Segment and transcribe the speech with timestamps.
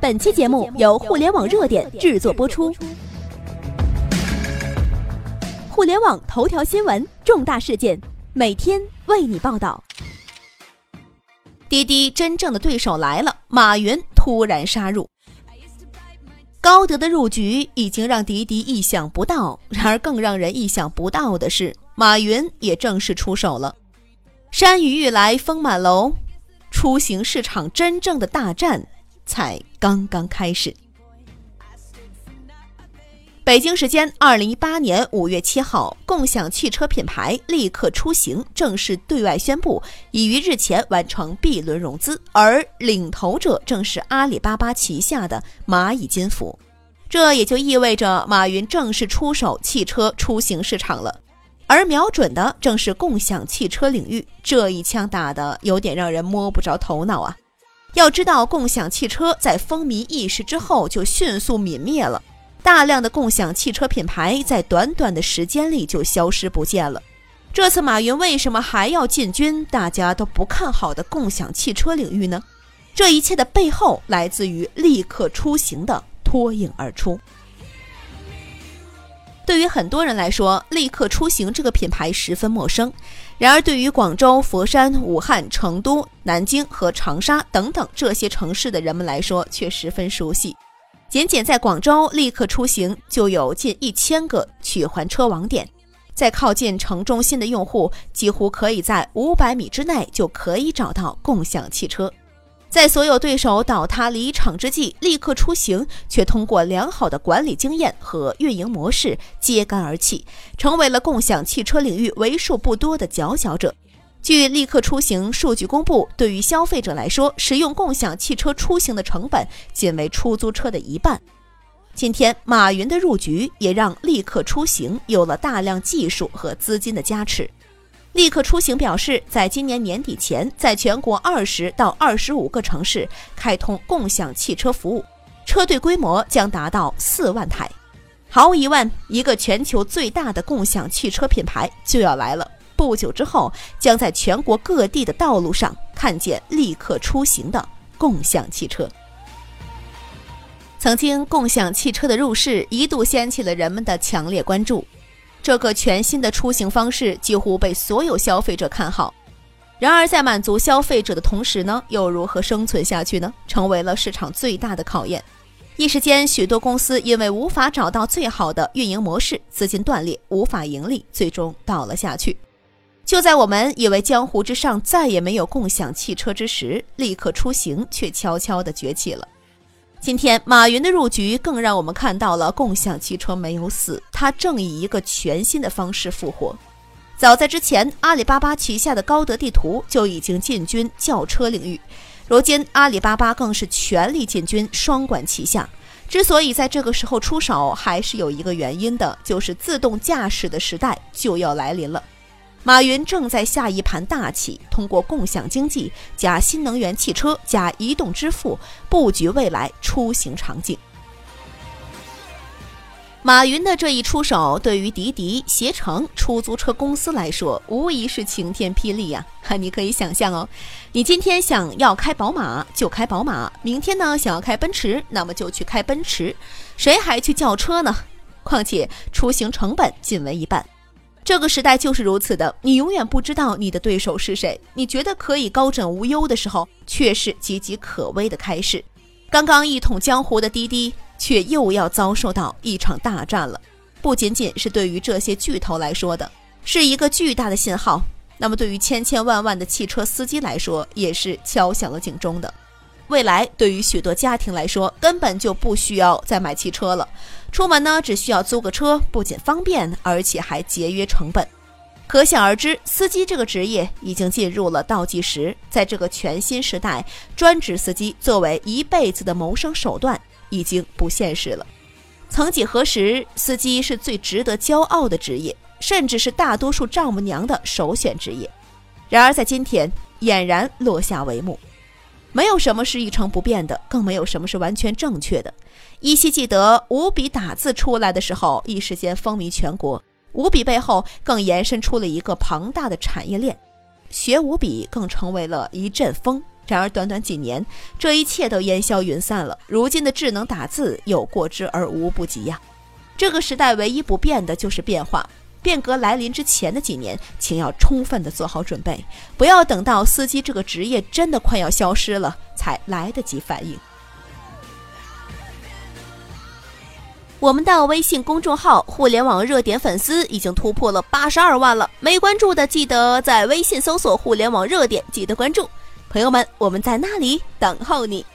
[0.00, 2.74] 本期节目由互联网热点制作播出。
[5.68, 8.00] 互联网头条新闻，重大事件，
[8.32, 9.84] 每天为你报道。
[11.68, 15.06] 滴滴真正的对手来了，马云突然杀入。
[16.62, 23.76] 高德的入局已经让滴滴意想不到，然而更让人意想不到的是，马云也正式出手了。
[24.50, 26.14] 山雨欲来风满楼，
[26.70, 28.86] 出行市场真正的大战。
[29.30, 30.74] 才刚刚开始。
[33.44, 46.56] 北京时间二零一八年五月七号，共享汽车品牌立刻出行正式对外宣布，已于日前完成 B 轮融资，而领头者正是阿里巴巴旗下的蚂蚁金服。
[47.08, 51.20] 这也就意味着马云正式出手汽车出行市场了，
[51.66, 54.24] 而瞄准的正是共享汽车领域。
[54.44, 57.36] 这一枪打的有点让人摸不着头脑啊！
[57.94, 62.22] 要知道，共享汽车在风靡一时之后就迅速泯灭了，
[62.62, 67.02] 大量的共享汽车品牌在短短的时间里就消失不见了。
[67.52, 72.40] 这次马云为什么还要进军大家都不看好的共享汽车领域呢？
[72.94, 77.18] 这一切的背后来自于立刻出行的脱颖而出。
[79.50, 82.92] 对于很多人来说，立刻出行这个品牌十分陌生。
[83.36, 90.56] 然而，对于广州、佛山、武汉、成都、南京和长沙等等这些城市的人们来说，却十分熟悉。
[91.08, 95.68] 仅仅在广州，立刻出行就有近一千个取还车网点，
[96.14, 102.08] 在靠近城中心的用户，几乎可以在五百米之内就可以找到共享汽车。
[102.70, 110.24] 在所有对手倒塌离场之际，立刻出行却通过良好的管理经验和运营模式揭竿而起，
[110.56, 113.74] 成为了共享汽车领域为数不多的佼佼者。
[114.22, 121.20] 据立刻出行数据公布，对于消费者来说，使用共享汽车出行的成本仅为出租车的一半。
[121.92, 127.50] 今天，马云的入局也让立刻出行有了大量技术和资金的加持。
[128.12, 135.04] 立刻出行表示，在今年年底前，在全国二十到二十五个城市开通共享汽车服务，
[135.46, 137.70] 车队规模将达到四万台。
[138.28, 142.50] 毫无疑问，一个全球最大的共享汽车品牌就要来了。
[142.76, 148.88] 不久之后，将在全国各地的道路上看见立刻出行的共享汽车。
[150.78, 154.84] 曾经，共享汽车的入市一度掀起了人们的强烈关注。
[155.42, 159.12] 这个全新的出行方式几乎被所有消费者看好，
[159.78, 163.32] 然而在满足消费者的同时呢，又如何生存下去呢？
[163.46, 165.22] 成为了市场最大的考验。
[165.76, 172.36] 一时间，许多公司因为无法找到最好的运营模式，资金断裂，无法盈利，最终倒了下去。
[173.06, 179.26] 就在我们以为江湖之上再也没有共享汽车之时，立刻出行却悄悄地崛起了。
[180.00, 186.56] 今天，马云的入局更让我们看到了共享汽车没有死，它正以一个全新的方式复活。
[187.18, 191.78] 早在之前，阿里巴巴旗下的高德地图就已经进军轿车领域，
[192.26, 195.68] 如今阿里巴巴更是全力进军双管齐下。
[196.08, 202.02] 之所以在这个时候出手，还是有一个原因的，就是自动驾驶的时代就要来临了。
[202.62, 210.76] 马云正在下一盘大棋，通过共享经济加新能源汽车加移动支付，布局未来出行场景。
[213.22, 219.24] 马云的这一出手，对于滴滴、携程出租车公司来说，无疑是晴天霹雳呀！
[219.42, 220.48] 哈，你可以想象哦，
[220.92, 226.34] 你今天想要开宝马就开宝马，明天呢想要开奔驰，那么就去开奔驰，
[226.76, 227.94] 谁还去叫车呢？
[228.42, 230.64] 况且出行成本仅为一半。
[231.22, 234.60] 这个时代就是如此的，你永远不知道你的对手是谁。
[234.74, 238.82] 你觉得可以高枕无忧的时候，却是岌岌可危的开始。
[239.30, 243.60] 刚刚一统江湖的滴滴，却又要遭受到一场大战了。
[244.02, 246.28] 不仅仅是对于这些巨头来说的，
[246.64, 248.02] 是一个巨大的信号。
[248.38, 252.52] 那么对于千千万万的汽车司机来说，也是敲响了警钟的。
[253.10, 257.06] 未来对于许多家庭来说，根本就不需要再买汽车了。
[257.50, 261.46] 出门呢，只需要租个车，不仅方便，而且还节约成本。
[262.06, 265.56] 可想而知，司机这个职业已经进入了倒计时。
[265.68, 267.04] 在这个全新时代，
[267.34, 271.66] 专职司机作为一辈子的谋生手段，已经不现实了。
[272.28, 278.48] 曾几何时，司机是最值得骄傲的职业，甚至是大多数丈母娘的首选职业。
[279.08, 279.90] 然而，在今天，
[280.20, 281.58] 俨然落下帷幕。
[282.32, 285.52] 没有什么是一成不变的，更没有什么是完全正确的。
[286.00, 290.02] 依稀记得五笔打字出来的时候，一时间风靡全国。
[290.32, 293.58] 五笔背后更延伸出了一个庞大的产业链，
[294.10, 297.66] 学五笔更成为了一阵风，然而短短几年，
[297.98, 299.58] 这一切都烟消云散了。
[299.66, 302.60] 如今的智能打字有过之而无不及呀。
[303.16, 305.28] 这个时代唯一不变的就是变化。
[305.62, 309.04] 变革来临之前的几年，请要充分的做好准备，
[309.36, 313.78] 不要等到司机这个职业真的快要消失了才来得及反应。
[317.38, 325.66] 我们的微信公众号“互联网热点”粉丝已经突破了八十二万了，没关注的记得在微信搜索“互联网热点”，记得关注。
[326.10, 328.26] 朋友们，我们在那里等候你。